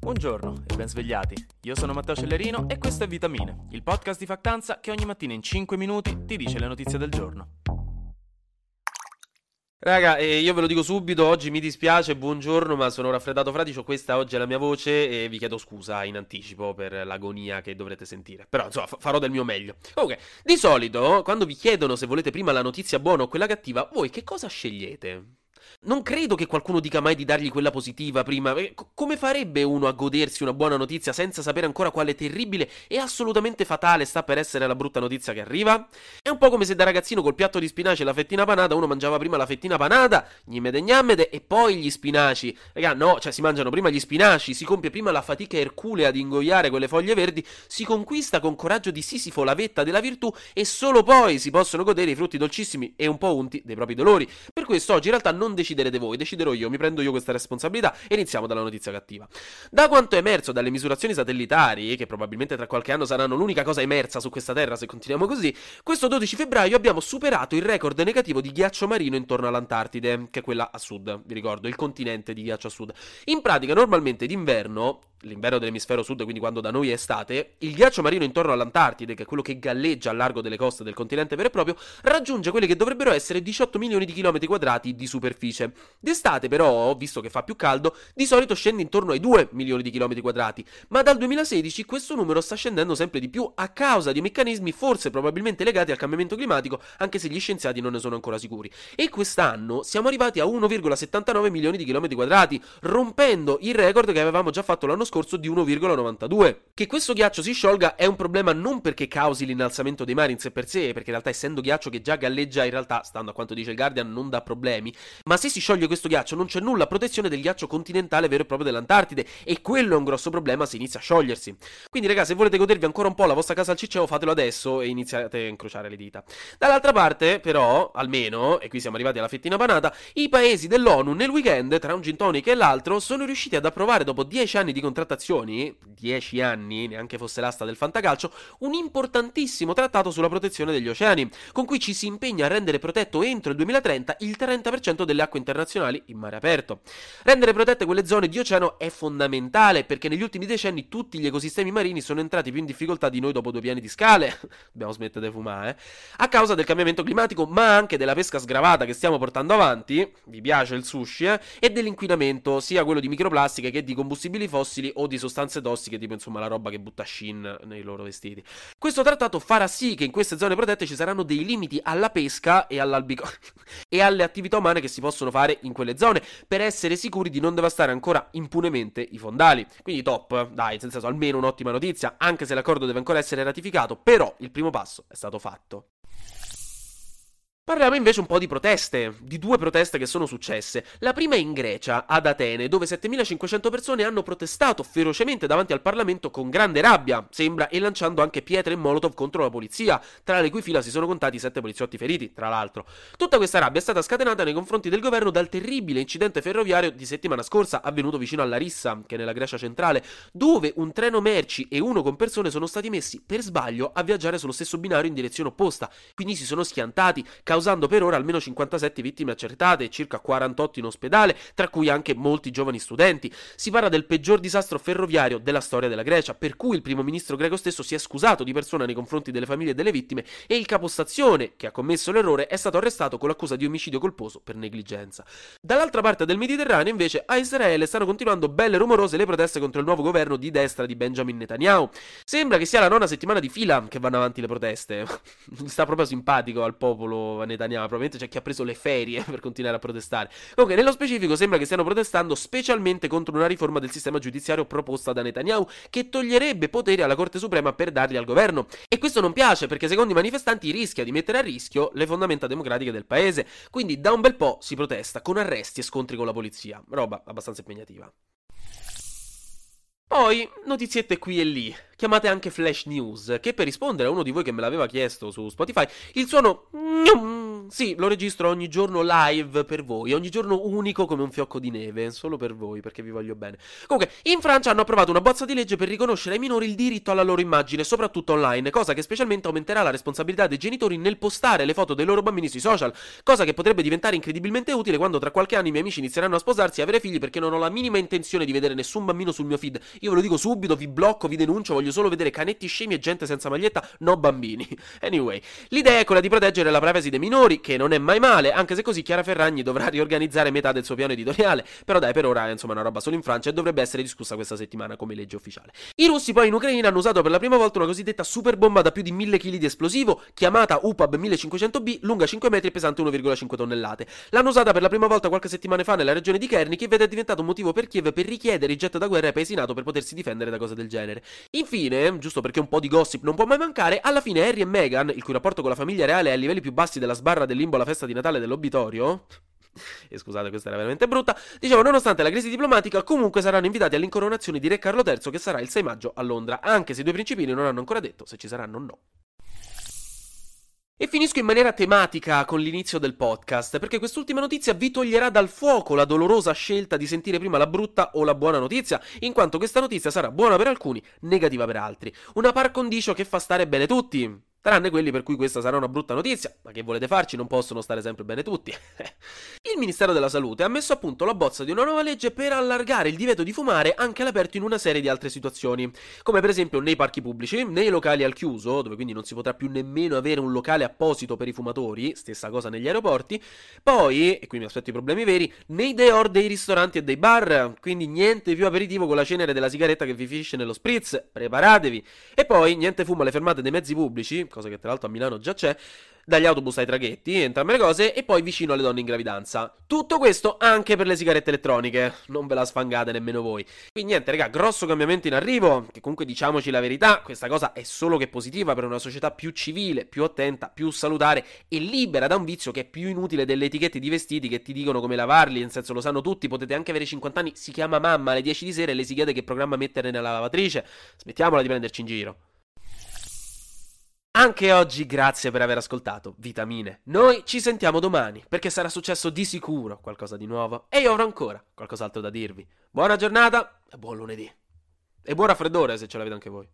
[0.00, 1.34] Buongiorno e ben svegliati.
[1.62, 5.32] Io sono Matteo Cellerino e questo è Vitamine, il podcast di Factanza che ogni mattina
[5.32, 7.56] in 5 minuti ti dice le notizie del giorno.
[9.80, 13.82] Raga, eh, io ve lo dico subito, oggi mi dispiace, buongiorno, ma sono raffreddato fradicio,
[13.84, 17.74] questa oggi è la mia voce e vi chiedo scusa in anticipo per l'agonia che
[17.74, 18.46] dovrete sentire.
[18.48, 19.76] Però, insomma, f- farò del mio meglio.
[19.94, 23.88] Comunque, di solito, quando vi chiedono se volete prima la notizia buona o quella cattiva,
[23.92, 25.24] voi che cosa scegliete?
[25.80, 28.54] Non credo che qualcuno dica mai di dargli quella positiva prima.
[28.54, 32.98] C- come farebbe uno a godersi una buona notizia senza sapere ancora quale terribile e
[32.98, 35.88] assolutamente fatale sta per essere la brutta notizia che arriva?
[36.20, 38.74] È un po' come se da ragazzino col piatto di spinaci e la fettina panata
[38.74, 42.56] uno mangiava prima la fettina panata, gnimede gnamede, e poi gli spinaci.
[42.72, 46.20] Raga, no, cioè si mangiano prima gli spinaci, si compie prima la fatica erculea di
[46.20, 50.64] ingoiare quelle foglie verdi, si conquista con coraggio di Sisifo la vetta della virtù e
[50.64, 54.28] solo poi si possono godere i frutti dolcissimi e un po' unti dei propri dolori.
[54.52, 57.94] Per questo oggi in realtà non deciderete voi, deciderò io, mi prendo io questa responsabilità
[58.06, 59.26] e iniziamo dalla notizia cattiva.
[59.70, 63.80] Da quanto è emerso dalle misurazioni satellitari, che probabilmente tra qualche anno saranno l'unica cosa
[63.80, 68.40] emersa su questa terra se continuiamo così, questo 12 febbraio abbiamo superato il record negativo
[68.40, 72.42] di ghiaccio marino intorno all'Antartide, che è quella a sud, vi ricordo, il continente di
[72.42, 72.92] ghiaccio a sud.
[73.24, 78.02] In pratica, normalmente d'inverno l'inverno dell'emisfero sud, quindi quando da noi è estate, il ghiaccio
[78.02, 81.48] marino intorno all'Antartide, che è quello che galleggia al largo delle coste del continente vero
[81.48, 85.72] e proprio, raggiunge quelli che dovrebbero essere 18 milioni di chilometri quadrati di superficie.
[85.98, 89.90] D'estate, però, visto che fa più caldo, di solito scende intorno ai 2 milioni di
[89.90, 94.20] chilometri quadrati, ma dal 2016 questo numero sta scendendo sempre di più a causa di
[94.20, 98.38] meccanismi forse probabilmente legati al cambiamento climatico, anche se gli scienziati non ne sono ancora
[98.38, 98.70] sicuri.
[98.94, 104.50] E quest'anno siamo arrivati a 1,79 milioni di chilometri quadrati, rompendo il record che avevamo
[104.50, 106.56] già fatto l'anno scorso di 1,92.
[106.74, 110.38] Che questo ghiaccio si sciolga è un problema non perché causi l'innalzamento dei mari in
[110.38, 113.34] sé per sé, perché in realtà essendo ghiaccio che già galleggia in realtà, stando a
[113.34, 116.60] quanto dice il Guardian, non dà problemi, ma se si scioglie questo ghiaccio non c'è
[116.60, 120.30] nulla a protezione del ghiaccio continentale vero e proprio dell'Antartide e quello è un grosso
[120.30, 121.56] problema se inizia a sciogliersi.
[121.90, 124.80] Quindi ragazzi, se volete godervi ancora un po' la vostra casa al ciceo, fatelo adesso
[124.80, 126.22] e iniziate a incrociare le dita.
[126.58, 131.30] Dall'altra parte, però, almeno, e qui siamo arrivati alla fettina panata, i paesi dell'ONU nel
[131.30, 134.80] weekend, tra un gin tonic e l'altro, sono riusciti ad approvare dopo 10 anni di
[134.98, 141.30] contrattazioni, 10 anni, neanche fosse l'asta del fantacalcio, un importantissimo trattato sulla protezione degli oceani,
[141.52, 145.38] con cui ci si impegna a rendere protetto entro il 2030 il 30% delle acque
[145.38, 146.80] internazionali in mare aperto.
[147.22, 151.70] Rendere protette quelle zone di oceano è fondamentale perché negli ultimi decenni tutti gli ecosistemi
[151.70, 154.40] marini sono entrati più in difficoltà di noi dopo due piani di scale,
[154.72, 155.76] dobbiamo smettere di fumare, eh?
[156.16, 160.40] a causa del cambiamento climatico ma anche della pesca sgravata che stiamo portando avanti, vi
[160.40, 161.40] piace il sushi, eh?
[161.60, 166.12] e dell'inquinamento, sia quello di microplastiche che di combustibili fossili o di sostanze tossiche, tipo
[166.12, 168.42] insomma la roba che butta Shin nei loro vestiti.
[168.78, 172.66] Questo trattato farà sì che in queste zone protette ci saranno dei limiti alla pesca
[172.66, 172.76] e,
[173.88, 177.40] e alle attività umane che si possono fare in quelle zone per essere sicuri di
[177.40, 179.66] non devastare ancora impunemente i fondali.
[179.82, 183.96] Quindi top, dai, nel senso almeno un'ottima notizia, anche se l'accordo deve ancora essere ratificato,
[183.96, 185.97] però il primo passo è stato fatto.
[187.68, 190.86] Parliamo invece un po' di proteste, di due proteste che sono successe.
[191.00, 195.82] La prima è in Grecia, ad Atene, dove 7500 persone hanno protestato ferocemente davanti al
[195.82, 200.40] Parlamento con grande rabbia, sembra, e lanciando anche pietre e molotov contro la polizia, tra
[200.40, 202.86] le cui fila si sono contati 7 poliziotti feriti, tra l'altro.
[203.18, 207.04] Tutta questa rabbia è stata scatenata nei confronti del governo dal terribile incidente ferroviario di
[207.04, 210.02] settimana scorsa avvenuto vicino a Larissa, che è nella Grecia centrale,
[210.32, 214.38] dove un treno merci e uno con persone sono stati messi per sbaglio a viaggiare
[214.38, 217.56] sullo stesso binario in direzione opposta, quindi si sono schiantati, causando
[217.88, 222.50] per ora almeno 57 vittime accertate e circa 48 in ospedale, tra cui anche molti
[222.50, 223.32] giovani studenti.
[223.56, 227.36] Si parla del peggior disastro ferroviario della storia della Grecia, per cui il primo ministro
[227.36, 230.66] greco stesso si è scusato di persona nei confronti delle famiglie delle vittime e il
[230.66, 235.24] capostazione, che ha commesso l'errore, è stato arrestato con l'accusa di omicidio colposo per negligenza.
[235.60, 239.86] Dall'altra parte del Mediterraneo, invece, a Israele stanno continuando belle rumorose le proteste contro il
[239.86, 241.88] nuovo governo di destra di Benjamin Netanyahu.
[242.24, 245.06] Sembra che sia la nona settimana di fila che vanno avanti le proteste.
[245.66, 249.76] Sta proprio simpatico al popolo Netanyahu, probabilmente c'è chi ha preso le ferie per continuare
[249.76, 250.30] a protestare.
[250.54, 255.12] Comunque, nello specifico sembra che stiano protestando specialmente contro una riforma del sistema giudiziario proposta
[255.12, 258.66] da Netanyahu che toglierebbe poteri alla Corte Suprema per darli al governo.
[258.88, 262.46] E questo non piace perché secondo i manifestanti rischia di mettere a rischio le fondamenta
[262.46, 263.46] democratiche del paese.
[263.70, 266.82] Quindi da un bel po' si protesta con arresti e scontri con la polizia.
[266.88, 268.12] Roba abbastanza impegnativa.
[270.20, 271.72] Poi, notiziette qui e lì.
[271.94, 275.30] chiamate anche flash news, che per rispondere a uno di voi che me l'aveva chiesto
[275.30, 275.84] su Spotify,
[276.14, 276.66] il suono
[277.68, 281.70] sì, lo registro ogni giorno live per voi, ogni giorno unico come un fiocco di
[281.70, 283.58] neve, solo per voi, perché vi voglio bene.
[283.86, 287.10] Comunque, in Francia hanno approvato una bozza di legge per riconoscere ai minori il diritto
[287.10, 291.64] alla loro immagine, soprattutto online, cosa che specialmente aumenterà la responsabilità dei genitori nel postare
[291.64, 292.92] le foto dei loro bambini sui social,
[293.22, 296.38] cosa che potrebbe diventare incredibilmente utile quando tra qualche anno i miei amici inizieranno a
[296.38, 299.46] sposarsi e avere figli perché non ho la minima intenzione di vedere nessun bambino sul
[299.46, 299.80] mio feed.
[300.00, 302.98] Io ve lo dico subito, vi blocco, vi denuncio, voglio solo vedere canetti scemi e
[302.98, 304.66] gente senza maglietta, no bambini.
[305.00, 308.52] Anyway, l'idea è quella di proteggere la privacy dei minori, che non è mai male,
[308.52, 312.26] anche se così Chiara Ferragni dovrà riorganizzare metà del suo piano editoriale, però dai, per
[312.26, 315.14] ora è insomma una roba solo in Francia e dovrebbe essere discussa questa settimana come
[315.14, 315.72] legge ufficiale.
[315.96, 318.82] I russi poi in Ucraina hanno usato per la prima volta una cosiddetta super bomba
[318.82, 323.02] da più di 1000 kg di esplosivo, chiamata UPAB 1500B, lunga 5 metri e pesante
[323.02, 324.06] 1,5 tonnellate.
[324.30, 327.08] L'hanno usata per la prima volta qualche settimana fa nella regione di Cherniv ed è
[327.08, 329.84] diventato un motivo per Kiev per richiedere i jet da guerra ai paesi NATO per
[329.84, 331.22] potersi difendere da cose del genere.
[331.50, 334.64] Infine, giusto perché un po' di gossip non può mai mancare, alla fine Harry e
[334.64, 337.46] Meghan, il cui rapporto con la famiglia reale è ai livelli più bassi della sbarra
[337.48, 339.26] del limbo alla festa di Natale dell'obitorio,
[340.08, 344.58] e scusate questa era veramente brutta, dicevo nonostante la crisi diplomatica comunque saranno invitati all'incoronazione
[344.58, 347.12] di Re Carlo III che sarà il 6 maggio a Londra, anche se i due
[347.12, 348.98] principini non hanno ancora detto se ci saranno o no.
[351.00, 355.48] E finisco in maniera tematica con l'inizio del podcast, perché quest'ultima notizia vi toglierà dal
[355.48, 359.58] fuoco la dolorosa scelta di sentire prima la brutta o la buona notizia, in quanto
[359.58, 362.12] questa notizia sarà buona per alcuni, negativa per altri.
[362.34, 365.88] Una par condicio che fa stare bene tutti, Tranne quelli per cui questa sarà una
[365.88, 367.36] brutta notizia, ma che volete farci?
[367.36, 368.70] Non possono stare sempre bene tutti.
[369.72, 372.52] il Ministero della Salute ha messo a punto la bozza di una nuova legge per
[372.52, 375.90] allargare il divieto di fumare anche all'aperto in una serie di altre situazioni,
[376.22, 379.54] come per esempio nei parchi pubblici, nei locali al chiuso, dove quindi non si potrà
[379.54, 383.42] più nemmeno avere un locale apposito per i fumatori, stessa cosa negli aeroporti,
[383.82, 387.72] poi, e qui mi aspetto i problemi veri, nei deor dei ristoranti e dei bar,
[387.80, 392.04] quindi niente più aperitivo con la cenere della sigaretta che vi finisce nello spritz, preparatevi,
[392.34, 395.38] e poi niente fumo alle fermate dei mezzi pubblici, cosa che tra l'altro a Milano
[395.38, 395.76] già c'è,
[396.28, 399.74] dagli autobus ai traghetti, entrambe le cose, e poi vicino alle donne in gravidanza.
[399.86, 403.64] Tutto questo anche per le sigarette elettroniche, non ve la sfangate nemmeno voi.
[403.90, 407.82] Quindi niente, raga, grosso cambiamento in arrivo, che comunque diciamoci la verità, questa cosa è
[407.82, 412.36] solo che positiva per una società più civile, più attenta, più salutare e libera da
[412.36, 415.60] un vizio che è più inutile delle etichette di vestiti che ti dicono come lavarli,
[415.60, 418.66] nel senso lo sanno tutti, potete anche avere 50 anni, si chiama mamma alle 10
[418.66, 420.84] di sera e le si chiede che programma mettere nella lavatrice.
[421.16, 422.36] Smettiamola di prenderci in giro.
[424.38, 427.00] Anche oggi grazie per aver ascoltato Vitamine.
[427.06, 431.24] Noi ci sentiamo domani perché sarà successo di sicuro qualcosa di nuovo e io avrò
[431.24, 432.64] ancora qualcos'altro da dirvi.
[432.88, 434.48] Buona giornata e buon lunedì.
[435.24, 436.68] E buon raffreddore se ce l'avete anche voi.